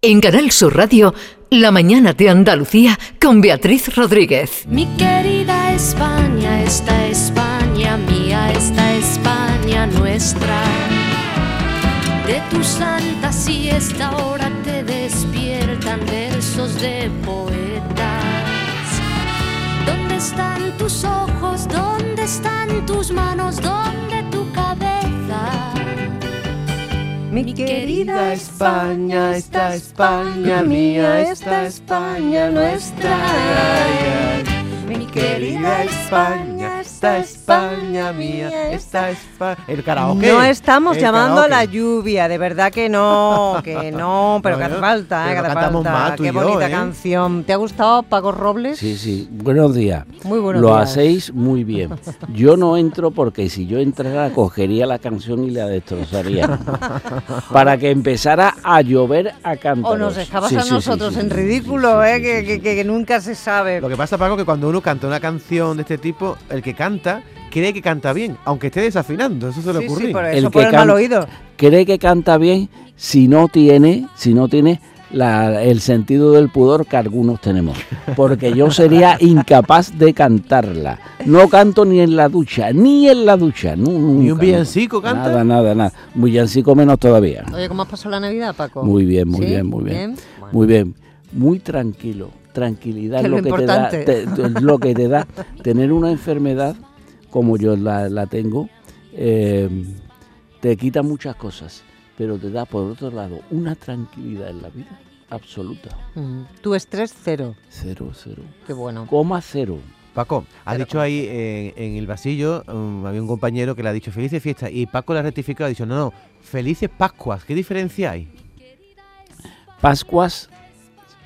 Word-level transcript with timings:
En 0.00 0.20
Canal 0.20 0.52
Sur 0.52 0.76
Radio, 0.76 1.12
La 1.50 1.72
mañana 1.72 2.12
de 2.12 2.28
Andalucía 2.28 2.96
con 3.20 3.40
Beatriz 3.40 3.96
Rodríguez. 3.96 4.64
Mi 4.68 4.86
querida 4.96 5.72
España, 5.72 6.62
esta 6.62 7.06
España 7.08 7.96
mía, 7.96 8.52
esta 8.52 8.94
España 8.94 9.88
nuestra. 9.88 10.62
De 12.28 12.40
tu 12.48 12.62
santa 12.62 13.32
siesta 13.32 14.10
ahora 14.10 14.52
te 14.62 14.84
despiertan 14.84 16.06
versos 16.06 16.80
de 16.80 17.10
poetas. 17.26 18.22
¿Dónde 19.84 20.14
están 20.14 20.78
tus 20.78 21.02
ojos? 21.02 21.66
¿Dónde 21.66 22.22
están 22.22 22.86
tus 22.86 23.10
manos? 23.10 23.56
¿Dónde 23.56 24.22
tu 24.30 24.48
cabeza? 24.52 25.74
Mi 27.30 27.52
querida 27.52 28.32
España, 28.32 29.36
esta 29.36 29.74
España 29.74 30.62
mía, 30.62 31.20
esta 31.30 31.66
España 31.66 32.50
nuestra. 32.50 33.18
Mi 34.88 35.06
querida 35.06 35.84
España, 35.84 36.67
esta 36.98 37.18
España 37.18 38.12
mía, 38.12 38.72
esta 38.72 39.10
España. 39.10 39.56
El 39.68 39.84
karaoke. 39.84 40.26
No 40.32 40.42
estamos 40.42 40.96
El 40.96 41.02
llamando 41.04 41.42
a 41.42 41.46
la 41.48 41.64
lluvia, 41.64 42.26
de 42.26 42.38
verdad 42.38 42.72
que 42.72 42.88
no, 42.88 43.60
que 43.62 43.92
no, 43.92 44.40
pero 44.42 44.56
que 44.56 44.62
Bueno, 44.64 44.74
hace 44.74 44.80
falta, 44.80 45.28
eh, 45.28 45.32
que 45.32 45.38
hace 45.38 45.46
cantamos 45.48 45.84
falta. 45.84 45.98
más 46.00 46.16
tú 46.16 46.24
y 46.24 46.26
Qué 46.26 46.32
yo, 46.34 46.42
bonita 46.42 46.66
¿eh? 46.66 46.70
canción. 46.72 47.44
¿Te 47.44 47.52
ha 47.52 47.56
gustado 47.56 48.02
Paco 48.02 48.32
Robles? 48.32 48.80
Sí, 48.80 48.96
sí. 48.98 49.28
Buenos 49.30 49.76
días. 49.76 50.06
Muy 50.24 50.40
buenos 50.40 50.60
Lo 50.60 50.74
días. 50.74 50.90
hacéis 50.90 51.32
muy 51.32 51.62
bien. 51.62 51.90
Yo 52.34 52.56
no 52.56 52.76
entro 52.76 53.12
porque 53.12 53.48
si 53.48 53.68
yo 53.68 53.78
entrara 53.78 54.30
cogería 54.30 54.84
la 54.84 54.98
canción 54.98 55.44
y 55.44 55.50
la 55.52 55.66
destrozaría. 55.66 56.48
Para 57.52 57.76
que 57.78 57.92
empezara 57.92 58.56
a 58.64 58.80
llover 58.80 59.34
a 59.44 59.56
cantar. 59.56 59.92
O 59.92 59.96
nos 59.96 60.16
dejabas 60.16 60.52
a 60.52 60.64
nosotros 60.64 61.16
en 61.16 61.30
ridículo, 61.30 62.02
eh, 62.04 62.20
que, 62.20 62.44
que- 62.60 62.60
que 62.60 62.84
nunca 62.84 63.20
se 63.20 63.36
sabe. 63.36 63.80
Lo 63.80 63.88
que 63.88 63.96
pasa, 63.96 64.18
Paco, 64.18 64.36
que 64.36 64.44
cuando 64.44 64.68
uno 64.68 64.80
canta 64.80 65.06
una 65.06 65.20
canción 65.20 65.76
de 65.76 65.82
este 65.82 65.98
tipo, 65.98 66.36
el 66.50 66.60
que 66.60 66.74
canta 66.74 66.87
cree 67.50 67.72
que 67.72 67.82
canta 67.82 68.12
bien, 68.12 68.36
aunque 68.44 68.66
esté 68.68 68.80
desafinando. 68.82 69.48
Eso 69.48 69.62
suele 69.62 69.80
Sí, 69.80 69.94
sí, 70.06 70.08
por 70.12 70.24
El 70.24 70.38
eso, 70.38 70.50
que 70.50 70.58
el 70.58 70.64
mal 70.66 70.72
can- 70.72 70.90
oído. 70.90 71.26
Cree 71.56 71.84
que 71.86 71.98
canta 71.98 72.38
bien 72.38 72.68
si 72.96 73.26
no 73.28 73.48
tiene, 73.48 74.06
si 74.14 74.34
no 74.34 74.48
tiene 74.48 74.80
la- 75.10 75.62
el 75.62 75.80
sentido 75.80 76.32
del 76.32 76.50
pudor 76.50 76.84
que 76.86 76.96
algunos 76.98 77.40
tenemos. 77.40 77.76
Porque 78.14 78.52
yo 78.52 78.70
sería 78.70 79.16
incapaz 79.20 79.96
de 79.98 80.12
cantarla. 80.12 80.98
No 81.24 81.48
canto 81.48 81.84
ni 81.86 82.00
en 82.00 82.14
la 82.16 82.28
ducha, 82.28 82.72
ni 82.72 83.08
en 83.08 83.24
la 83.24 83.36
ducha. 83.38 83.74
¿Ni 83.74 84.30
un 84.30 84.38
villancico 84.38 85.00
canta? 85.00 85.28
Nada, 85.30 85.44
nada, 85.44 85.74
nada. 85.74 85.92
Un 86.14 86.22
villancico 86.24 86.74
menos 86.74 86.98
todavía. 86.98 87.44
Oye, 87.54 87.68
¿cómo 87.68 87.82
has 87.82 87.88
pasado 87.88 88.10
la 88.10 88.20
Navidad, 88.20 88.54
Paco? 88.54 88.84
Muy 88.84 89.04
bien, 89.06 89.26
muy 89.28 89.40
¿Sí? 89.40 89.46
bien, 89.46 89.66
muy 89.66 89.84
bien. 89.84 90.14
Bueno. 90.38 90.52
Muy 90.52 90.66
bien, 90.66 90.94
muy 91.32 91.58
tranquilo. 91.58 92.30
Tranquilidad 92.52 93.24
es 93.24 93.30
lo, 93.30 93.36
lo 93.40 93.42
que 93.42 93.52
te 93.52 93.66
da, 93.66 93.88
te- 93.90 94.26
lo 94.60 94.78
que 94.78 94.94
te 94.94 95.08
da 95.08 95.26
tener 95.62 95.92
una 95.92 96.10
enfermedad 96.10 96.74
como 97.30 97.56
yo 97.56 97.76
la, 97.76 98.08
la 98.08 98.26
tengo. 98.26 98.68
eh, 99.12 99.68
te 100.60 100.76
quita 100.76 101.02
muchas 101.02 101.36
cosas, 101.36 101.82
pero 102.16 102.36
te 102.38 102.50
da 102.50 102.64
por 102.64 102.90
otro 102.90 103.10
lado 103.10 103.40
una 103.50 103.74
tranquilidad 103.76 104.48
en 104.50 104.62
la 104.62 104.70
vida 104.70 104.98
absoluta. 105.30 105.90
Mm. 106.16 106.42
Tu 106.62 106.74
estrés 106.74 107.14
cero. 107.22 107.54
Cero, 107.68 108.10
cero. 108.12 108.42
Qué 108.66 108.72
bueno. 108.72 109.06
Coma 109.06 109.40
cero. 109.40 109.78
Paco, 110.14 110.44
ha 110.64 110.74
dicho 110.76 111.00
ahí 111.00 111.26
en, 111.28 111.74
en 111.76 111.96
el 111.96 112.08
vasillo, 112.08 112.64
um, 112.66 113.06
había 113.06 113.22
un 113.22 113.28
compañero 113.28 113.76
que 113.76 113.84
le 113.84 113.90
ha 113.90 113.92
dicho 113.92 114.10
felices 114.10 114.42
fiestas 114.42 114.70
y 114.72 114.86
Paco 114.86 115.12
le 115.12 115.20
ha 115.20 115.22
rectificado, 115.22 115.66
ha 115.66 115.68
dicho, 115.68 115.86
no, 115.86 115.94
no, 115.96 116.12
felices 116.40 116.88
Pascuas, 116.88 117.44
¿qué 117.44 117.54
diferencia 117.54 118.10
hay? 118.10 118.26
Pascuas 119.80 120.50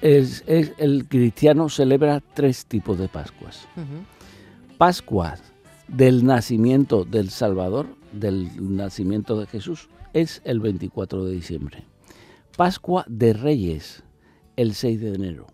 es, 0.03 0.45
es- 0.47 0.72
el 0.78 1.06
cristiano 1.08 1.69
celebra 1.69 2.20
tres 2.34 2.67
tipos 2.67 2.98
de 2.98 3.08
Pascuas. 3.08 3.67
Ujú. 3.77 4.77
Pascuas 4.78 5.42
del 5.89 6.25
nacimiento 6.25 7.05
del 7.05 7.30
Salvador, 7.30 7.86
del 8.12 8.51
nacimiento 8.77 9.39
de 9.39 9.46
Jesús, 9.46 9.89
es 10.12 10.42
el 10.45 10.61
24 10.61 11.24
de 11.24 11.33
diciembre. 11.33 11.85
Pascua 12.57 13.05
de 13.08 13.33
Reyes, 13.33 14.02
el 14.57 14.74
6 14.74 15.01
de 15.01 15.14
enero. 15.14 15.46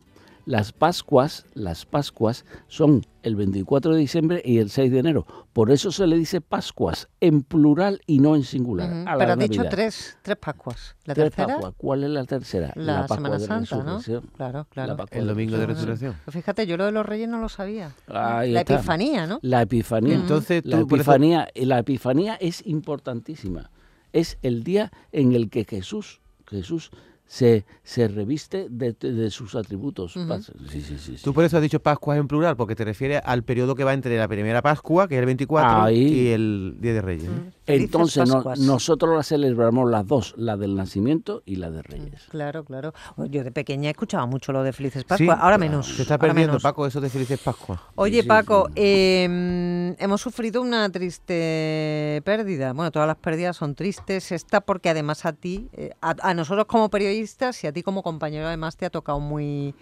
Las 0.49 0.73
Pascuas, 0.73 1.45
las 1.53 1.85
Pascuas 1.85 2.47
son 2.69 3.05
el 3.23 3.37
24 3.37 3.93
de 3.93 4.01
diciembre 4.01 4.41
y 4.43 4.57
el 4.61 4.71
6 4.71 4.91
de 4.91 4.99
enero. 5.01 5.27
Por 5.53 5.71
eso 5.71 5.93
se 5.93 6.07
le 6.07 6.17
dice 6.17 6.41
Pascuas 6.41 7.11
en 7.21 7.43
plural 7.43 8.01
y 8.07 8.21
no 8.21 8.35
en 8.35 8.45
singular. 8.45 8.89
Ujú. 8.91 9.01
a 9.07 9.13
la 9.13 9.19
Pero 9.19 9.33
has 9.35 9.39
dicho 9.41 9.63
tres, 9.69 10.17
tres 10.23 10.39
Pascuas. 10.39 10.97
¿La 11.05 11.13
Tres 11.13 11.27
tercera? 11.35 11.49
Pascuas. 11.57 11.75
¿Cuál 11.77 12.05
es 12.05 12.11
la 12.11 12.25
tercera? 12.25 12.73
La, 12.77 13.01
Pascua 13.03 13.17
Semana 13.17 13.39
de 13.39 13.47
Santa, 13.47 13.77
¿no? 13.83 14.01
Claro, 14.39 14.67
claro. 14.71 14.93
La 14.93 14.97
Pascua 14.97 15.19
El 15.19 15.27
domingo 15.27 15.59
de 15.59 15.67
Resurrección. 15.67 16.13
resurrección. 16.13 16.17
Pues 16.25 16.35
fíjate, 16.35 16.67
yo 16.67 16.79
lo 16.79 16.87
de 16.87 16.93
los 16.93 17.05
reyes 17.05 17.29
no 17.29 17.41
lo 17.41 17.51
sabía. 17.51 17.93
Ahí 18.07 18.53
la 18.53 18.61
está. 18.61 18.77
epifanía, 18.77 19.27
¿no? 19.27 19.41
La 19.43 19.61
epifanía. 19.61 20.15
Entonces, 20.15 20.65
la 20.65 20.79
tú 20.81 20.87
por 20.89 20.99
eso- 20.99 21.11
epifanía, 21.11 21.49
la 21.57 21.79
epifanía 21.81 22.37
es 22.37 22.67
importantísima. 22.67 23.71
Es 24.15 24.39
el 24.41 24.65
día 24.65 24.93
en 25.13 25.35
el 25.35 25.51
que 25.51 25.67
Jesús, 25.67 26.23
Jesús 26.47 26.91
se, 27.31 27.67
se 27.85 28.09
reviste 28.09 28.69
de, 28.71 28.95
de 28.95 29.31
sus 29.31 29.55
atributos. 29.55 30.17
Ujú. 30.17 30.27
Pas- 30.27 30.51
Sí, 30.71 30.81
sí, 30.81 30.97
sí. 30.99 31.17
sí. 31.19 31.23
Tú 31.23 31.35
por 31.35 31.45
eso 31.45 31.57
has 31.59 31.63
dicho 31.63 31.79
Pascuas 31.79 32.19
en 32.19 32.27
plural, 32.27 32.57
porque 32.57 32.75
te 32.75 32.85
refieres 32.87 33.21
al 33.23 33.43
periodo 33.43 33.75
que 33.75 33.85
va 33.85 33.93
entre 33.93 34.17
la 34.17 34.27
primera 34.27 34.63
Pascua, 34.63 35.07
que 35.09 35.15
es 35.17 35.21
el 35.21 35.27
24, 35.27 35.83
Ahí. 35.83 35.99
y 36.03 36.29
el 36.29 36.77
Día 36.81 36.95
de 36.95 37.03
Reyes. 37.03 37.31
Felices 37.67 37.85
Entonces 37.85 38.29
no- 38.29 38.43
nosotros 38.57 39.15
la 39.15 39.23
celebramos 39.23 39.91
las 39.91 40.07
dos, 40.07 40.33
la 40.39 40.57
del 40.57 40.75
nacimiento 40.75 41.43
y 41.45 41.57
la 41.57 41.71
de 41.71 41.83
Reyes. 41.83 42.23
Claro, 42.31 42.65
claro. 42.65 42.95
Yo 43.29 43.45
de 43.45 43.53
pequeña 43.53 43.91
escuchaba 43.91 44.25
mucho 44.25 44.53
lo 44.53 44.63
de 44.63 44.73
Felices 44.73 45.03
Sí, 45.03 45.07
Pascuas, 45.07 45.39
ahora 45.39 45.59
claro. 45.59 45.71
menos. 45.71 45.87
Se 45.95 46.01
está 46.03 46.17
perdiendo, 46.17 46.53
menos. 46.53 46.63
Paco, 46.63 46.87
eso 46.87 46.99
de 47.03 47.11
Felices 47.11 47.39
Pascuas. 47.41 47.79
Oye, 47.95 48.17
Sí, 48.17 48.23
sí, 48.23 48.29
Paco, 48.29 48.69
sí. 48.69 48.73
eh, 48.77 49.95
hemos 49.99 50.21
sufrido 50.23 50.63
una 50.63 50.89
triste 50.91 52.23
pérdida. 52.25 52.73
Bueno, 52.73 52.91
todas 52.91 53.07
las 53.07 53.17
pérdidas 53.19 53.57
son 53.57 53.75
tristes. 53.75 54.33
Esta 54.33 54.63
porque 54.63 54.89
además 54.89 55.27
a 55.27 55.35
ti, 55.35 55.69
eh, 55.75 55.91
a, 56.01 56.15
a 56.23 56.33
nosotros 56.35 56.65
como 56.67 56.89
periodistas 56.89 57.18
y 57.65 57.67
a 57.67 57.73
ti 57.73 57.83
como 57.83 58.03
compañero 58.03 58.47
además 58.47 58.77
te 58.77 58.87
ha 58.87 58.91
tocado 58.91 59.21
muy 59.21 59.75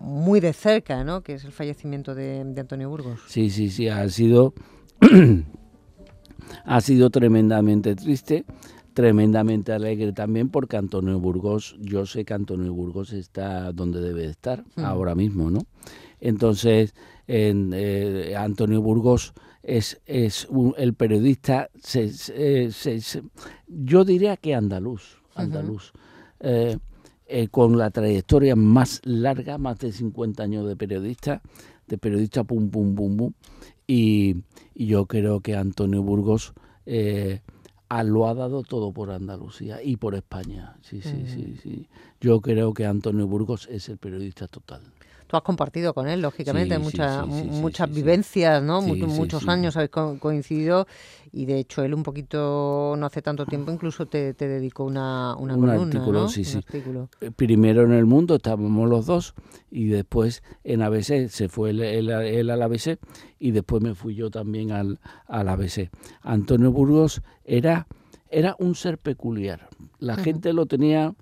muy 0.00 0.40
de 0.40 0.52
cerca, 0.52 1.04
¿no? 1.04 1.22
Que 1.22 1.34
es 1.34 1.44
el 1.44 1.52
fallecimiento 1.52 2.14
de, 2.14 2.42
de 2.44 2.60
Antonio 2.60 2.88
Burgos. 2.88 3.20
Sí, 3.28 3.50
sí, 3.50 3.70
sí, 3.70 3.88
ha 3.88 4.08
sido, 4.08 4.52
ha 6.64 6.80
sido 6.80 7.10
tremendamente 7.10 7.94
triste, 7.94 8.44
tremendamente 8.94 9.72
alegre 9.72 10.12
también 10.12 10.48
porque 10.48 10.76
Antonio 10.76 11.18
Burgos, 11.20 11.76
yo 11.80 12.04
sé 12.06 12.24
que 12.24 12.34
Antonio 12.34 12.72
Burgos 12.74 13.12
está 13.12 13.72
donde 13.72 14.00
debe 14.00 14.22
de 14.22 14.30
estar 14.30 14.64
Mm. 14.76 14.84
ahora 14.84 15.14
mismo, 15.14 15.50
¿no? 15.50 15.60
Entonces, 16.20 16.94
en, 17.26 17.70
eh, 17.74 18.34
Antonio 18.36 18.80
Burgos 18.82 19.32
es, 19.62 20.00
es 20.06 20.46
un- 20.50 20.74
el 20.76 20.94
periodista, 20.94 21.68
se- 21.80 22.12
se- 22.12 22.70
se- 22.72 23.00
se- 23.00 23.22
yo 23.68 24.04
diría 24.04 24.36
que 24.36 24.54
andaluz, 24.54 25.18
andaluz. 25.34 25.92
Eh, 26.42 26.78
eh, 27.26 27.48
con 27.48 27.78
la 27.78 27.90
trayectoria 27.90 28.56
más 28.56 29.00
larga, 29.04 29.56
más 29.56 29.78
de 29.78 29.92
50 29.92 30.42
años 30.42 30.66
de 30.66 30.76
periodista, 30.76 31.40
de 31.86 31.96
periodista 31.96 32.44
pum, 32.44 32.70
pum, 32.70 32.94
pum, 32.94 33.16
pum. 33.16 33.32
Y, 33.86 34.42
y 34.74 34.86
yo 34.86 35.06
creo 35.06 35.40
que 35.40 35.56
Antonio 35.56 36.02
Burgos 36.02 36.52
eh, 36.84 37.40
lo 38.04 38.26
ha 38.26 38.34
dado 38.34 38.62
todo 38.62 38.92
por 38.92 39.10
Andalucía 39.10 39.82
y 39.82 39.96
por 39.96 40.14
España. 40.14 40.76
Sí, 40.82 41.02
sí, 41.02 41.24
sí, 41.26 41.56
sí. 41.62 41.88
Yo 42.20 42.40
creo 42.40 42.72
que 42.72 42.86
Antonio 42.86 43.26
Burgos 43.26 43.68
es 43.70 43.88
el 43.88 43.98
periodista 43.98 44.48
total. 44.48 44.82
Tú 45.32 45.38
has 45.38 45.44
compartido 45.44 45.94
con 45.94 46.08
él, 46.08 46.20
lógicamente, 46.20 46.76
Sí, 46.76 46.82
muchas 46.82 47.24
sí, 47.24 47.46
muchas 47.46 47.90
vivencias, 47.90 48.62
¿no? 48.62 48.82
Muchos 48.82 49.48
años 49.48 49.74
habéis 49.78 49.90
co- 49.90 50.18
coincidido 50.18 50.86
y 51.32 51.46
de 51.46 51.58
hecho 51.58 51.82
él 51.82 51.94
un 51.94 52.02
poquito, 52.02 52.94
no 52.98 53.06
hace 53.06 53.22
tanto 53.22 53.46
tiempo, 53.46 53.72
incluso 53.72 54.04
te, 54.04 54.34
te 54.34 54.46
dedicó 54.46 54.84
una, 54.84 55.34
una 55.36 55.54
Un 55.54 55.60
columna, 55.60 55.84
artículo, 55.84 56.20
¿no? 56.24 56.28
sí, 56.28 56.40
Un 56.42 56.46
sí. 56.50 56.56
artículo. 56.58 57.08
Eh, 57.22 57.30
Primero 57.30 57.82
en 57.84 57.92
el 57.92 58.04
mundo 58.04 58.34
estábamos 58.34 58.86
los 58.90 59.06
dos 59.06 59.34
y 59.70 59.86
después 59.86 60.42
en 60.64 60.82
ABC 60.82 61.30
se 61.30 61.48
fue 61.48 61.70
él, 61.70 61.80
él- 61.80 62.10
él 62.10 62.50
al 62.50 62.60
ABC 62.60 62.98
y 63.38 63.52
después 63.52 63.82
me 63.82 63.94
fui 63.94 64.14
yo 64.14 64.30
también 64.30 64.70
al, 64.70 65.00
al 65.26 65.48
ABC. 65.48 65.88
Antonio 66.20 66.72
Burgos 66.72 67.22
era, 67.46 67.86
era 68.28 68.54
un 68.58 68.74
ser 68.74 68.98
peculiar. 68.98 69.70
La 69.98 70.18
gente 70.18 70.52
lo 70.52 70.66
tenía 70.66 71.14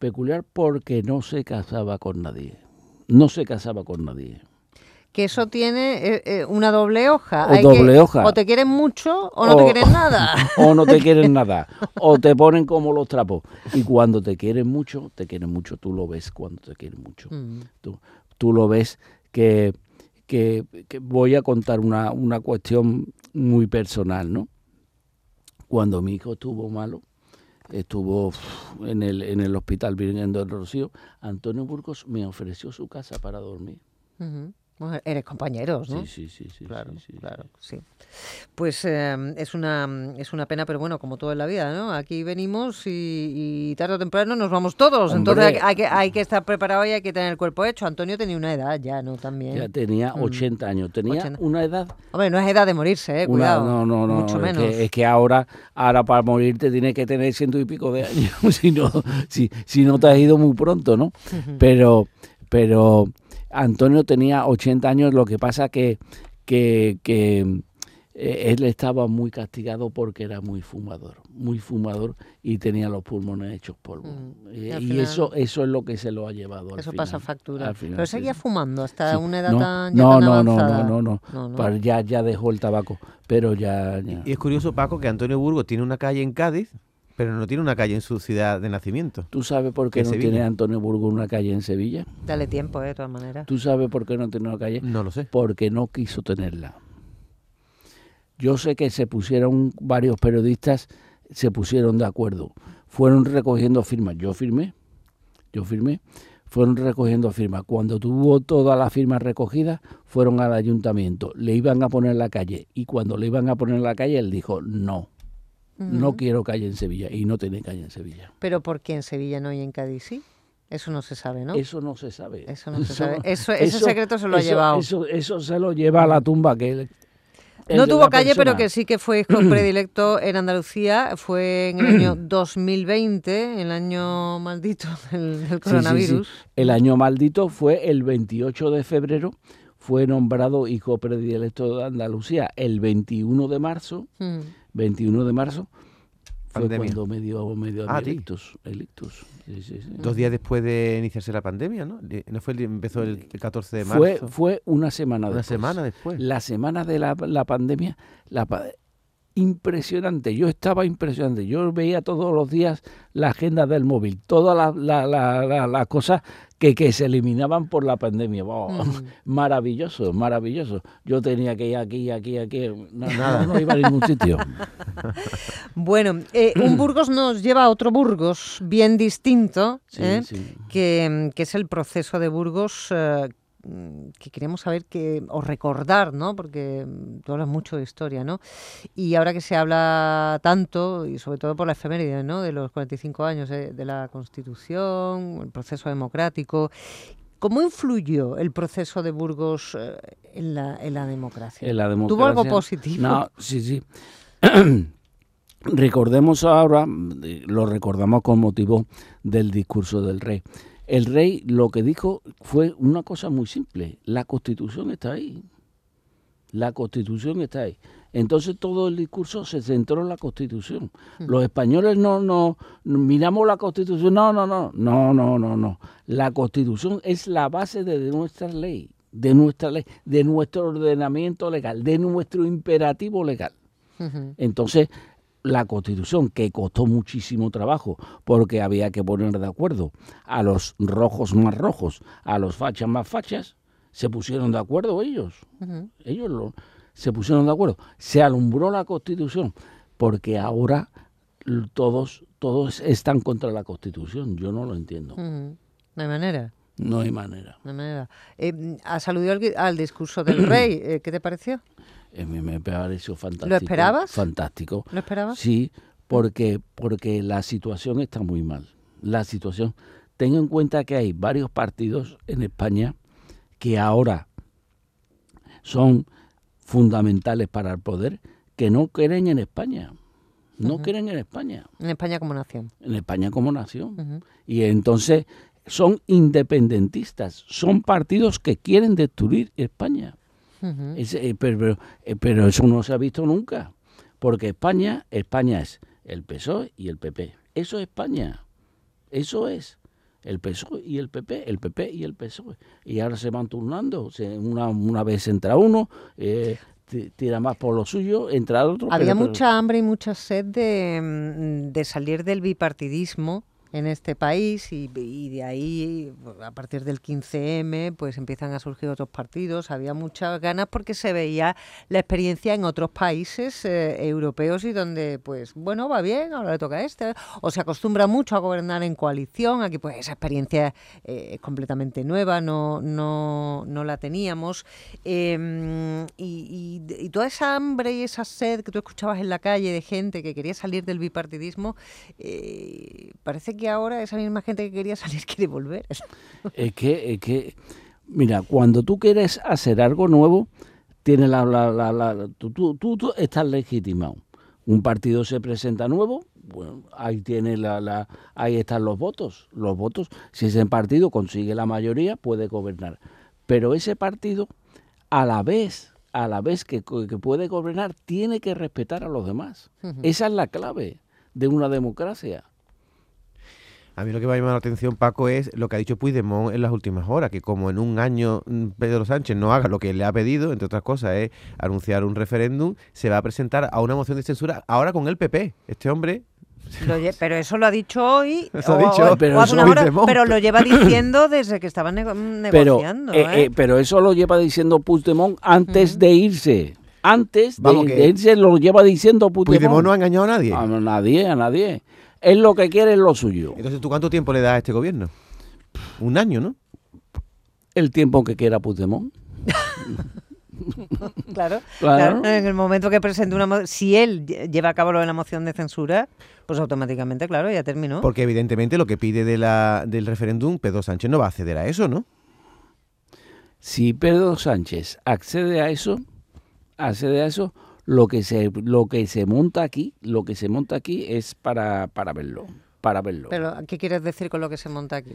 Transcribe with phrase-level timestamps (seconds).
[0.00, 2.58] peculiar porque no se casaba con nadie.
[3.12, 4.40] No se casaba con nadie.
[5.12, 7.46] Que eso tiene eh, eh, una doble hoja.
[7.46, 8.24] O Hay doble que- hoja.
[8.24, 10.34] O te quieren mucho o no te quieren nada.
[10.56, 11.68] o no te quieren nada,
[12.00, 13.42] o te ponen como los trapos.
[13.74, 17.28] Y cuando te quieren mucho, te quieren mucho, tú lo ves cuando te quieren mucho.
[17.30, 17.60] Mm.
[17.82, 17.98] Tú,
[18.38, 18.98] tú lo ves
[19.32, 19.74] que,
[20.26, 24.48] que, que voy a contar una, una cuestión muy personal, ¿no?
[25.68, 27.02] Cuando mi hijo estuvo malo,
[27.72, 28.32] estuvo
[28.80, 30.90] en el, en el hospital Virgen del Rocío,
[31.20, 33.78] Antonio Burgos me ofreció su casa para dormir.
[35.04, 36.00] Eres compañeros, ¿no?
[36.02, 36.64] Sí, sí, sí, sí.
[36.64, 37.78] Claro, sí, sí, claro, sí.
[38.54, 41.92] Pues eh, es una es una pena, pero bueno, como todo en la vida, ¿no?
[41.92, 45.14] Aquí venimos y, y tarde o temprano nos vamos todos.
[45.14, 47.86] Entonces hay, que, hay que estar preparado y hay que tener el cuerpo hecho.
[47.86, 49.16] Antonio tenía una edad ya, ¿no?
[49.16, 49.56] También.
[49.56, 51.38] Ya tenía 80 años, tenía 80.
[51.40, 53.26] una edad Hombre, no es edad de morirse, ¿eh?
[53.26, 53.64] Una- Cuidado.
[53.64, 54.14] no, no, no.
[54.20, 54.62] Mucho es, menos.
[54.62, 58.32] Que, es que ahora, ahora para morirte tienes que tener ciento y pico de años,
[58.50, 58.90] si no,
[59.28, 61.12] si, si no te has ido muy pronto, ¿no?
[61.58, 62.08] Pero,
[62.48, 63.06] pero
[63.52, 65.98] Antonio tenía 80 años, lo que pasa que,
[66.44, 67.62] que, que
[68.14, 73.52] eh, él estaba muy castigado porque era muy fumador, muy fumador y tenía los pulmones
[73.54, 74.08] hechos polvo.
[74.08, 74.54] Mm.
[74.54, 76.74] Y, final- eso, eso es lo que se lo ha llevado.
[76.74, 77.68] al Eso final, pasa factura.
[77.68, 78.40] al final, Pero seguía sí.
[78.40, 79.16] fumando hasta Sí.
[79.16, 80.82] una edad no, tan, ya no, tan no, no, avanzada.
[80.84, 84.22] no, no, no, No, Ya, ya dejó el tabaco, pero ya, ya.
[84.26, 86.70] Y es curioso, Paco, que Antonio Burgos tiene una calle en Cádiz,
[87.16, 89.26] pero no tiene una calle en su ciudad de nacimiento.
[89.30, 90.30] ¿Tú sabes por qué no Sevilla.
[90.30, 92.06] tiene Antonio Burgos una calle en Sevilla?
[92.26, 92.88] Dale tiempo, ¿eh?
[92.88, 93.46] De todas maneras.
[93.46, 94.80] ¿Tú sabes por qué no tiene una calle?
[94.82, 95.28] No lo sé.
[95.30, 96.74] Porque no quiso tenerla.
[98.38, 100.88] Yo sé que se pusieron varios periodistas,
[101.30, 102.52] se pusieron de acuerdo.
[102.88, 104.16] Fueron recogiendo firmas.
[104.16, 104.74] Yo firmé,
[105.52, 106.00] yo firmé.
[106.44, 107.62] Fueron recogiendo firmas.
[107.64, 111.32] Cuando tuvo todas las firmas recogidas, fueron al ayuntamiento.
[111.34, 112.68] Le iban a poner la calle.
[112.74, 115.08] Y cuando le iban a poner la calle, él dijo, no,
[115.90, 117.08] no quiero calle en Sevilla.
[117.10, 118.32] Y no tiene calle en Sevilla.
[118.38, 120.22] Pero ¿por qué en Sevilla no y en Cádiz sí?
[120.70, 121.54] Eso no se sabe, ¿no?
[121.54, 122.44] Eso no se sabe.
[122.50, 123.18] Eso no se sabe.
[123.24, 124.78] Eso- ese secreto se lo ha llevado.
[124.80, 126.56] Eso, eso se lo lleva a la tumba.
[126.56, 126.90] Que él-
[127.76, 131.12] No tuvo calle, pero que sí que fue hijo predilecto en Andalucía.
[131.16, 135.60] Fue en el año 2020, el año maldito del, del Sí, sí, sí.
[135.60, 136.28] coronavirus.
[136.56, 139.30] El año maldito fue el 28 de febrero.
[139.78, 142.48] Fue nombrado hijo predilecto de Andalucía.
[142.56, 144.38] El 21 de marzo, Mm.
[144.72, 145.68] 21 de marzo,
[146.48, 146.78] fue Pandemia.
[146.92, 148.10] cuando me dio, me dio a mí Ah, el ¿a ti?
[148.10, 148.58] ictus.
[148.64, 149.24] El ictus.
[149.46, 149.88] Sí, sí, sí.
[149.98, 151.98] Dos días después de iniciarse la pandemia, ¿no?
[152.02, 153.98] Di- ¿No fue el, empezó el 14 de marzo?
[153.98, 155.46] Fue, fue una semana una después.
[155.60, 156.20] semana después.
[156.20, 157.96] La semana de la, la pandemia,
[158.28, 158.46] la,
[159.34, 160.34] impresionante.
[160.36, 161.46] Yo estaba impresionante.
[161.46, 162.82] Yo veía todos los días
[163.12, 164.76] la agenda del móvil, todas las
[165.06, 165.06] la,
[165.66, 166.22] la- cosas
[166.62, 168.44] que, que se eliminaban por la pandemia.
[168.44, 169.02] Oh, Mm.
[169.24, 170.80] Maravilloso, maravilloso.
[171.04, 172.68] Yo tenía que ir aquí, aquí, aquí.
[172.92, 173.46] No, Nada.
[173.46, 174.38] no iba a ningún sitio.
[175.74, 180.22] Bueno, eh, un Burgos nos lleva a otro Burgos bien distinto, Sí, ¿eh?
[180.24, 180.54] sí.
[180.68, 183.28] que, que es el proceso de Burgos eh,
[184.18, 186.34] que queremos saber que, o recordar, ¿no?
[186.34, 188.40] Porque mm, tú hablas mucho de historia, ¿no?
[188.96, 192.42] Y ahora que se habla tanto, y sobre todo por la efeméride, ¿no?
[192.42, 196.70] De los 45 años de, de la Constitución, el proceso democrático,
[197.38, 199.96] ¿cómo influyó el proceso de Burgos eh,
[200.34, 201.68] en, la, en la democracia?
[201.68, 203.02] En la ¿Tuvo algo democracia- positivo?
[203.08, 203.82] No, sí, sí.
[205.64, 206.84] Recordemos ahora,
[207.22, 208.86] eh, lo recordamos con motivo
[209.22, 210.42] del discurso del rey.
[210.92, 213.96] El rey lo que dijo fue una cosa muy simple.
[214.04, 215.42] La constitución está ahí.
[216.50, 217.78] La constitución está ahí.
[218.12, 220.90] Entonces todo el discurso se centró en la constitución.
[221.18, 224.12] Los españoles no, no, miramos la constitución.
[224.12, 225.80] No, no, no, no, no, no, no.
[226.04, 231.84] La constitución es la base de nuestra ley, de nuestra ley, de nuestro ordenamiento legal,
[231.84, 233.52] de nuestro imperativo legal.
[234.36, 234.88] Entonces,
[235.42, 239.92] la constitución, que costó muchísimo trabajo, porque había que poner de acuerdo
[240.24, 243.56] a los rojos más rojos, a los fachas más fachas,
[243.90, 245.34] se pusieron de acuerdo ellos.
[246.04, 246.54] Ellos lo,
[246.94, 247.76] se pusieron de acuerdo.
[247.98, 249.54] Se alumbró la constitución,
[249.96, 250.90] porque ahora
[251.74, 254.36] todos, todos están contra la constitución.
[254.36, 255.16] Yo no lo entiendo.
[255.16, 256.52] No hay manera.
[256.78, 257.58] No hay manera.
[257.64, 258.10] No hay manera.
[258.38, 260.80] Eh, has aludido al discurso del rey.
[260.82, 261.60] eh, ¿Qué te pareció?
[262.12, 263.56] Eh, me, pareció fantástico.
[263.56, 264.10] esperabas?
[264.10, 264.84] Fantástico.
[264.92, 265.38] ¿Lo esperabas?
[265.38, 265.72] Sí,
[266.06, 268.68] porque, porque la situación está muy mal.
[269.00, 269.74] La situación.
[270.16, 272.94] Ten en cuenta que hay varios partidos en España
[273.58, 274.28] que ahora
[275.62, 276.06] son
[276.58, 278.20] fundamentales para el poder
[278.56, 279.92] que no creen en España.
[280.58, 282.70] No creen en España, En España como nación.
[282.80, 284.22] en España como nación.
[284.46, 285.26] Y entonces
[285.66, 290.16] son independentistas, son partidos que quieren destruir España.
[290.62, 290.94] Ujú.
[290.96, 293.72] Ese- eh, pero, pero, eh, pero eso no se ha visto nunca.
[294.18, 297.34] Porque España, España es el PSOE y el PP.
[297.54, 298.46] Eso es España.
[299.10, 299.78] Eso es.
[300.22, 302.56] El PSOE y el PP, el PP y el PSOE.
[302.84, 304.10] Y ahora se van turnando.
[304.12, 308.86] Se- una, una vez entra uno, eh, ti- tira más por lo suyo, entra otro.
[308.92, 313.86] Había pero- pero- mucha hambre y mucha sed de, mm, de salir del bipartidismo en
[313.86, 316.12] este país y, y de ahí,
[316.42, 319.70] a partir del 15M, pues empiezan a surgir otros partidos.
[319.70, 321.56] Había muchas ganas porque se veía
[321.88, 326.58] la experiencia en otros países eh, europeos y donde, pues, bueno, va bien, ahora le
[326.58, 327.14] toca a este.
[327.40, 329.62] O se acostumbra mucho a gobernar en coalición.
[329.62, 330.74] Aquí, pues, esa experiencia
[331.04, 334.64] eh, es completamente nueva, no, no, no la teníamos.
[335.04, 339.38] Em, y, y- y toda esa hambre y esa sed que tú escuchabas en la
[339.38, 341.76] calle de gente que quería salir del bipartidismo,
[342.18, 345.86] eh, parece que ahora esa misma gente que quería salir quiere volver.
[346.54, 347.54] Es que, es que,
[348.06, 350.48] mira, cuando tú quieres hacer algo nuevo,
[351.02, 354.16] tiene la, la, la- la- tú, tú- tú- tú estás legitimado.
[354.66, 359.76] Un partido se presenta nuevo, bueno, ahí tiene la, la- ahí están los votos, los
[359.76, 360.08] votos.
[360.30, 363.00] Si ese partido consigue la mayoría, puede gobernar.
[363.46, 364.46] Pero ese partido,
[365.10, 369.26] a la vez, a la vez que, que puede gobernar, tiene que respetar a los
[369.26, 369.70] demás.
[370.04, 371.00] Esa es la clave
[371.34, 372.44] de una democracia.
[373.94, 375.96] A mí lo que me ha llamado la atención, Paco, es lo que ha dicho
[375.96, 379.68] Puigdemont en las últimas horas, que como en un año mm, Pedro Sánchez no haga
[379.68, 383.22] lo que le ha pedido, entre otras cosas, es anunciar un referéndum, se va a
[383.22, 385.52] presentar a una moción de censura ahora con el PP.
[385.68, 386.22] Este hombre
[387.18, 389.56] pero eso lo ha dicho hoy, Eso ha dicho o- Pero o eso
[390.06, 392.14] pero lo lleva diciendo desde que estaban nego-
[392.50, 393.12] pero, negociando.
[393.12, 393.26] eh, ¿eh?
[393.44, 396.74] eh, pero eso lo lleva diciendo Puigdemont antes de irse.
[397.02, 399.58] Antes de, Vamos, que- de irse lo lleva diciendo Puigdemont.
[399.58, 400.54] Puigdemont no ha engañado a nadie.
[400.54, 401.82] A nadie, a nadie.
[402.22, 403.54] Él lo que quiere es lo suyo.
[403.56, 405.10] Entonces, ¿tú cuánto tiempo le das a este gobierno?
[406.00, 406.54] Un año, ¿no?
[407.74, 409.12] El tiempo que quiera Puigdemont.
[411.34, 412.20] Claro, Claro.
[412.20, 415.00] claro, En el momento que presente una mo- si él lle- lleva a cabo lo
[415.00, 416.08] de la moción de censura,
[416.46, 418.00] pues automáticamente, claro, ya terminó.
[418.00, 421.56] Porque evidentemente lo que pide de la, del referéndum, Pedro Sánchez no va a acceder
[421.58, 422.04] a eso, ¿no?
[423.58, 425.98] Si Pedro Sánchez accede a eso,
[426.76, 427.52] accede a eso,
[427.92, 431.86] lo que se lo que se monta aquí, lo que se monta aquí es para,
[431.88, 432.46] para verlo,
[432.80, 433.28] para verlo.
[433.30, 435.12] Pero ¿qué quieres decir con lo que se monta aquí?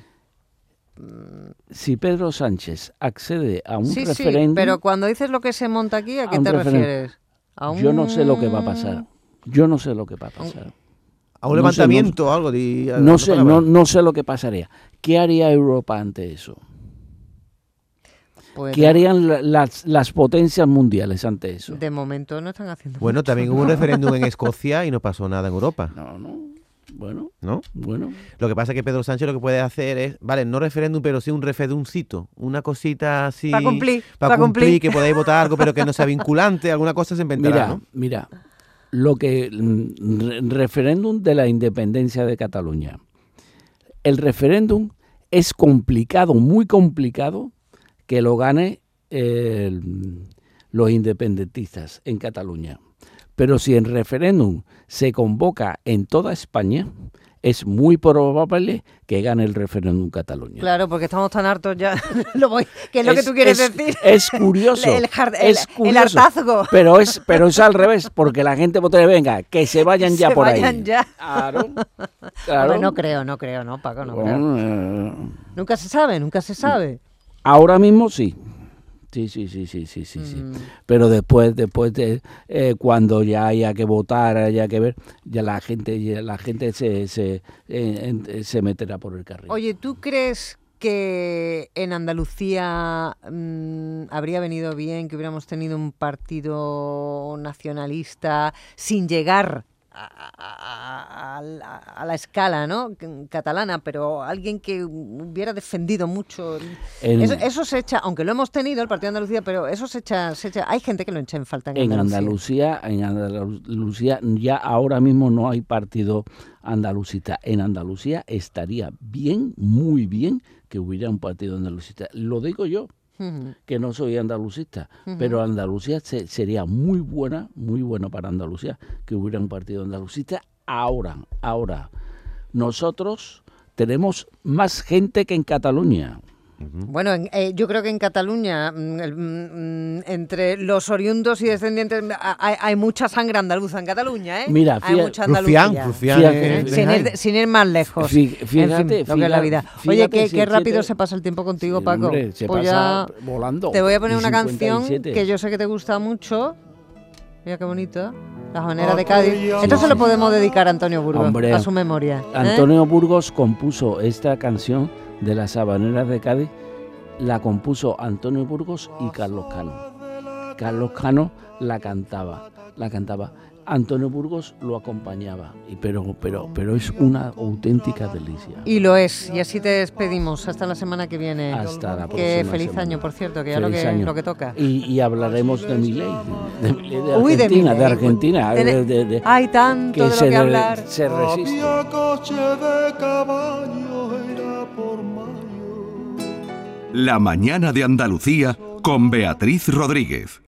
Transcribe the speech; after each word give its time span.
si 1.69 1.95
Pedro 1.95 2.31
Sánchez 2.31 2.91
accede 2.99 3.61
a 3.65 3.77
un 3.77 3.85
sí, 3.85 4.03
sí, 4.05 4.23
referéndum, 4.23 4.55
pero 4.55 4.79
cuando 4.79 5.05
dices 5.05 5.29
lo 5.29 5.41
que 5.41 5.53
se 5.53 5.67
monta 5.67 5.97
aquí, 5.97 6.17
¿a 6.19 6.23
a 6.23 6.29
qué 6.29 6.39
te 6.39 6.51
refieres? 6.51 7.19
¿A 7.55 7.73
yo 7.75 7.93
no 7.93 8.07
sé 8.09 8.25
lo 8.25 8.39
que 8.39 8.47
va 8.47 8.59
a 8.59 8.65
pasar. 8.65 9.05
Yo 9.45 9.67
no 9.67 9.77
sé 9.77 9.93
lo 9.93 10.05
que 10.05 10.15
va 10.15 10.27
a 10.27 10.31
pasar. 10.31 10.73
A 11.39 11.47
un 11.47 11.53
No 11.55 11.61
sé, 11.71 11.81
levantamiento 11.81 12.27
o 12.27 12.31
algo. 12.31 12.51
di- 12.51 12.89
No 12.99 13.17
sé, 13.19 13.35
no, 13.35 13.61
no 13.61 13.85
sé 13.85 14.01
lo 14.01 14.11
que 14.11 14.23
pasaría. 14.23 14.69
¿Qué 15.01 15.19
haría 15.19 15.51
Europa 15.51 15.99
ante 15.99 16.31
eso? 16.31 16.57
Pues 18.57 18.75
¿Qué 18.75 18.87
harían 18.87 19.27
la- 19.27 19.41
las, 19.41 19.85
las 19.85 20.11
potencias 20.11 20.67
mundiales 20.67 21.23
ante 21.23 21.51
eso? 21.55 21.75
De 21.75 21.89
momento 21.91 22.41
no 22.41 22.49
están 22.49 22.69
haciendo 22.69 22.99
Bueno, 22.99 23.19
mucho. 23.19 23.25
también 23.31 23.51
hubo 23.51 23.61
un 23.61 23.67
referéndum 23.69 24.13
en 24.15 24.23
Escocia 24.25 24.83
y 24.85 24.91
no 24.91 24.99
pasó 24.99 25.29
nada 25.29 25.47
en 25.47 25.53
Europa, 25.53 25.91
No, 25.95 26.17
no. 26.17 26.35
Bueno, 26.95 27.31
¿no? 27.41 27.61
bueno. 27.73 28.11
Lo 28.39 28.47
que 28.47 28.55
pasa 28.55 28.71
es 28.71 28.75
que 28.77 28.83
Pedro 28.83 29.03
Sánchez 29.03 29.27
lo 29.27 29.33
que 29.33 29.39
puede 29.39 29.59
hacer 29.59 29.97
es, 29.97 30.17
vale, 30.21 30.45
no 30.45 30.59
referéndum, 30.59 31.01
pero 31.01 31.19
sí 31.21 31.29
un 31.31 31.41
referendumcito, 31.41 32.29
una 32.35 32.61
cosita 32.61 33.27
así. 33.27 33.51
Pa' 33.51 33.61
cumplir, 33.61 34.03
Para 34.17 34.35
pa' 34.35 34.41
cumplir, 34.41 34.65
cumplir. 34.69 34.81
que 34.81 34.91
podáis 34.91 35.13
votar 35.13 35.35
algo, 35.43 35.57
pero 35.57 35.73
que 35.73 35.85
no 35.85 35.93
sea 35.93 36.05
vinculante, 36.07 36.71
alguna 36.71 36.93
cosa 36.93 37.15
se 37.15 37.21
inventará, 37.21 37.53
Mira, 37.55 37.67
¿no? 37.67 37.81
mira, 37.93 38.29
lo 38.91 39.15
que 39.17 39.49
mm, 39.51 40.17
re- 40.19 40.41
referéndum 40.41 41.21
de 41.21 41.35
la 41.35 41.47
independencia 41.47 42.25
de 42.25 42.37
Cataluña. 42.37 42.97
El 44.03 44.17
referéndum 44.17 44.89
es 45.29 45.53
complicado, 45.53 46.33
muy 46.35 46.65
complicado 46.65 47.51
que 48.07 48.21
lo 48.21 48.35
gane 48.37 48.81
eh, 49.09 49.79
los 50.71 50.89
independentistas 50.89 52.01
en 52.05 52.17
Cataluña. 52.17 52.79
Pero 53.35 53.59
si 53.59 53.75
el 53.75 53.85
referéndum 53.85 54.63
se 54.87 55.11
convoca 55.11 55.79
en 55.85 56.07
toda 56.07 56.33
España, 56.33 56.87
es 57.43 57.65
muy 57.67 57.97
probable 57.97 58.83
que 59.05 59.21
gane 59.21 59.43
el 59.43 59.53
referéndum 59.53 60.09
Cataluña. 60.09 60.59
Claro, 60.59 60.89
porque 60.89 61.05
estamos 61.05 61.29
tan 61.29 61.45
hartos 61.45 61.77
ya. 61.77 61.95
lo 62.33 62.49
voy, 62.49 62.67
¿Qué 62.91 63.01
es 63.01 63.05
lo 63.05 63.13
que 63.13 63.21
tú 63.23 63.33
quieres 63.33 63.59
es- 63.59 63.75
decir? 63.77 63.95
Es 64.03 64.29
curioso. 64.31 64.89
El 64.97 65.07
jar- 65.07 65.35
el- 65.39 65.51
es 65.51 65.67
el 65.67 65.73
curioso, 65.75 66.19
hartazgo. 66.19 66.63
Pero 66.71 66.99
es, 66.99 67.21
pero 67.27 67.47
es 67.47 67.59
al 67.59 67.75
revés, 67.75 68.09
porque 68.09 68.43
la 68.43 68.55
gente 68.57 68.79
votaría, 68.79 69.05
venga, 69.07 69.43
que 69.43 69.67
se 69.67 69.83
vayan 69.83 70.15
ya 70.17 70.29
Se 70.29 70.33
por 70.35 70.47
vayan 70.47 70.75
ahí. 70.77 70.83
ya. 70.83 71.07
Claro. 71.17 71.69
claro. 72.45 72.63
Hombre, 72.63 72.79
no 72.79 72.93
creo, 72.95 73.23
no 73.23 73.37
creo, 73.37 73.63
no, 73.63 73.79
Paco, 73.81 74.03
no 74.03 74.15
creo. 74.15 74.57
Eh, 74.57 75.13
Nunca 75.55 75.77
se 75.77 75.87
sabe, 75.89 76.19
nunca 76.19 76.41
se 76.41 76.55
sabe. 76.55 76.99
Ahora 77.47 77.79
mismo 77.79 78.09
sí. 78.09 78.35
Sí, 79.11 79.29
sí, 79.29 79.47
sí, 79.47 79.65
sí, 79.65 79.85
sí, 79.85 80.03
sí, 80.05 80.19
sí. 80.25 80.35
Mm. 80.35 80.51
Pero 80.85 81.09
después, 81.09 81.55
después 81.55 81.93
de 81.93 82.21
eh, 82.49 82.75
cuando 82.77 83.23
ya 83.23 83.47
haya 83.47 83.73
que 83.73 83.85
votar, 83.85 84.35
haya 84.37 84.67
que 84.67 84.79
ver, 84.81 84.95
ya 85.23 85.41
la 85.41 85.59
gente, 85.61 86.01
ya 86.03 86.21
la 86.21 86.37
gente 86.37 86.73
se, 86.73 87.07
se, 87.07 87.35
eh, 87.35 87.99
en- 88.03 88.43
se 88.43 88.61
meterá 88.61 88.97
por 88.97 89.15
el 89.17 89.23
carril. 89.23 89.49
Oye, 89.49 89.73
¿tú 89.73 89.95
crees 89.95 90.59
que 90.77 91.71
en 91.73 91.93
Andalucía 91.93 93.15
mm, 93.31 94.03
habría 94.11 94.39
venido 94.41 94.75
bien 94.75 95.07
que 95.07 95.15
hubiéramos 95.15 95.47
tenido 95.47 95.77
un 95.77 95.91
partido 95.93 97.35
nacionalista 97.39 98.53
sin 98.75 99.07
llegar 99.07 99.65
a, 100.05 100.05
a- 100.37 101.37
a- 101.37 102.01
a 102.01 102.05
la, 102.05 102.13
escala 102.15 102.67
¿no? 102.67 102.91
catalana, 103.29 103.79
pero 103.79 104.21
alguien 104.23 104.59
que 104.59 104.83
hubiera 104.85 105.53
defendido 105.53 106.07
mucho? 106.07 106.57
el- 107.01 107.21
Eso, 107.21 107.33
eso 107.35 107.65
se 107.65 107.79
echa, 107.79 107.97
aunque 107.99 108.23
lo 108.23 108.31
hemos 108.31 108.51
tenido, 108.51 108.81
el 108.81 108.87
partido 108.87 109.11
de 109.11 109.17
Andalucía, 109.17 109.41
pero 109.41 109.67
eso 109.67 109.87
se 109.87 109.99
echa, 109.99 110.35
se 110.35 110.49
echa 110.49 110.65
hay 110.67 110.79
gente 110.79 111.05
que 111.05 111.11
lo 111.11 111.19
echa 111.19 111.37
en 111.37 111.45
falta 111.45 111.71
en, 111.71 111.77
En 111.77 111.91
Andalucía. 111.93 112.79
Andalucía, 112.79 112.79
en 112.83 113.03
Andalucía 113.03 114.19
ya 114.21 114.55
ahora 114.57 114.99
mismo 115.01 115.29
no 115.31 115.49
hay 115.49 115.61
partido 115.61 116.23
andalucista. 116.61 117.39
En 117.43 117.61
Andalucía 117.61 118.23
estaría 118.27 118.91
bien, 118.99 119.53
muy 119.57 120.05
bien 120.05 120.41
que 120.69 120.79
hubiera 120.79 121.09
un 121.09 121.19
partido 121.19 121.57
andalucista. 121.57 122.07
Lo 122.11 122.41
digo 122.41 122.65
yo, 122.65 122.87
Que 123.65 123.79
no 123.79 123.93
soy 123.93 124.17
andalucista, 124.17 124.89
pero 125.17 125.41
Andalucía 125.41 125.99
se- 125.99 126.27
sería 126.27 126.65
muy 126.65 126.99
buena, 126.99 127.49
muy 127.55 127.81
buena 127.81 128.09
para 128.09 128.29
Andalucía 128.29 128.77
que 129.05 129.15
hubiera 129.15 129.39
un 129.39 129.49
partido 129.49 129.83
andalucista 129.83 130.41
ahora, 130.65 131.17
ahora. 131.41 131.89
Nosotros 132.53 133.43
tenemos 133.75 134.27
más 134.43 134.81
gente 134.81 135.25
que 135.25 135.35
en 135.35 135.43
Cataluña. 135.43 136.19
Bueno, 136.59 137.13
en- 137.13 137.29
eh, 137.33 137.51
yo 137.53 137.67
creo 137.67 137.83
que 137.83 137.89
en 137.89 137.99
Cataluña, 137.99 138.71
mm, 138.71 138.99
el- 138.99 139.15
mm, 139.15 139.97
mm, 139.99 140.03
entre 140.07 140.57
los 140.57 140.89
oriundos 140.89 141.39
y 141.41 141.45
descendientes, 141.45 142.03
hay, 142.19 142.55
hay 142.59 142.75
mucha 142.75 143.07
sangre 143.07 143.37
andaluza 143.37 143.77
en 143.79 143.85
Cataluña, 143.85 144.41
¿eh? 144.41 144.45
Mira, 144.49 144.79
hay 144.81 144.95
mucha 144.95 145.27
Rufián, 145.27 145.67
Andalucía. 145.67 145.85
Rufián. 145.85 146.21
¿eh? 146.23 146.63
de 146.63 146.71
Sin 146.71 146.89
ir, 146.89 147.11
sin 147.17 147.35
ir 147.35 147.45
más 147.47 147.67
lejos. 147.67 148.11
Fí- 148.11 148.35
En 148.41 148.47
fin, 148.47 148.63
fíjate, 148.65 148.83
lo 148.83 148.87
que 148.87 149.01
es 149.01 149.05
la 149.05 149.15
fíjate, 149.27 149.41
vida. 149.41 149.65
Oye, 149.87 150.09
qué, 150.09 150.45
rápido 150.47 150.81
se 150.81 150.95
pasa 150.95 151.15
el 151.15 151.21
tiempo 151.21 151.43
contigo, 151.45 151.77
Sí, 151.79 151.85
Paco. 151.85 152.05
hombre, 152.07 152.31
se 152.31 152.47
Pues 152.47 152.63
pasa 152.67 153.07
ya 153.11 153.25
volando. 153.25 153.69
te 153.69 153.81
voy 153.81 153.93
a 153.93 153.99
poner 153.99 154.17
una 154.17 154.31
canción 154.31 154.81
57. 154.83 155.13
que 155.13 155.27
yo 155.27 155.37
sé 155.37 155.51
que 155.51 155.57
te 155.59 155.65
gusta 155.65 155.99
mucho. 155.99 156.55
Mira 157.45 157.57
qué 157.59 157.65
bonita. 157.65 158.13
La 158.53 158.61
manera 158.61 158.95
de 158.95 159.05
Cádiz. 159.05 159.33
Esto 159.61 159.77
se 159.77 159.87
lo 159.87 159.95
podemos 159.95 160.31
dedicar 160.31 160.65
a 160.67 160.71
Antonio 160.71 161.01
Burgos, 161.03 161.27
Hombre, 161.27 161.53
a 161.53 161.59
su 161.59 161.69
memoria. 161.69 162.19
¿eh? 162.19 162.31
Antonio 162.33 162.85
Burgos 162.85 163.31
compuso 163.31 164.01
esta 164.01 164.37
canción 164.37 164.89
de 165.21 165.35
las 165.35 165.55
habaneras 165.57 166.07
de 166.07 166.19
Cádiz, 166.19 166.49
la 167.19 167.39
compuso 167.39 167.99
Antonio 167.99 168.45
Burgos 168.45 168.89
y 168.99 169.09
Carlos 169.09 169.45
Cano. 169.51 169.73
Carlos 170.57 170.91
Cano 170.91 171.31
la 171.59 171.79
cantaba, 171.79 172.49
la 172.75 172.89
cantaba. 172.89 173.31
Antonio 173.69 174.09
Burgos 174.09 174.55
lo 174.61 174.77
acompañaba, 174.77 175.53
y 175.67 175.75
pero, 175.75 176.15
pero, 176.21 176.49
pero 176.53 176.77
es 176.77 176.89
una 176.99 177.33
auténtica 177.35 178.07
delicia. 178.07 178.55
Y 178.63 178.79
lo 178.79 178.95
es, 178.95 179.29
y 179.29 179.41
así 179.41 179.59
te 179.59 179.67
despedimos 179.67 180.47
hasta 180.47 180.65
la 180.65 180.73
semana 180.73 181.07
que 181.07 181.17
viene. 181.17 181.51
Hasta 181.51 181.95
la 181.97 182.07
Que 182.07 182.15
próxima 182.45 182.51
feliz 182.51 182.69
semana. 182.69 182.81
año, 182.83 182.99
por 183.01 183.11
cierto, 183.11 183.43
que 183.43 183.49
ya 183.51 183.59
lo 183.59 183.67
Feliz 183.67 183.83
que, 183.83 184.05
lo 184.05 184.13
que 184.13 184.23
toca. 184.23 184.53
Y, 184.55 184.85
y 184.85 185.01
hablaremos 185.01 185.63
de 185.63 185.67
de, 185.67 185.75
Milei 185.79 186.07
de 186.61 187.17
Uy, 187.17 187.35
de 187.35 187.43
Argentina, 187.43 187.73
de. 187.73 187.85
Argentina, 187.85 188.53
Tene- 188.55 188.73
de- 188.73 188.85
de- 188.85 189.05
de- 189.05 189.21
Hay 189.25 189.49
tanto 189.49 190.01
de 190.01 190.09
lo 190.11 190.15
se, 190.15 190.29
que 190.29 190.35
hablar. 190.37 190.77
se 190.87 191.09
resiste. 191.09 191.61
La 196.93 197.19
mañana 197.19 197.73
de 197.73 197.83
Andalucía 197.83 198.57
con 198.81 199.09
Beatriz 199.09 199.67
Rodríguez. 199.67 200.41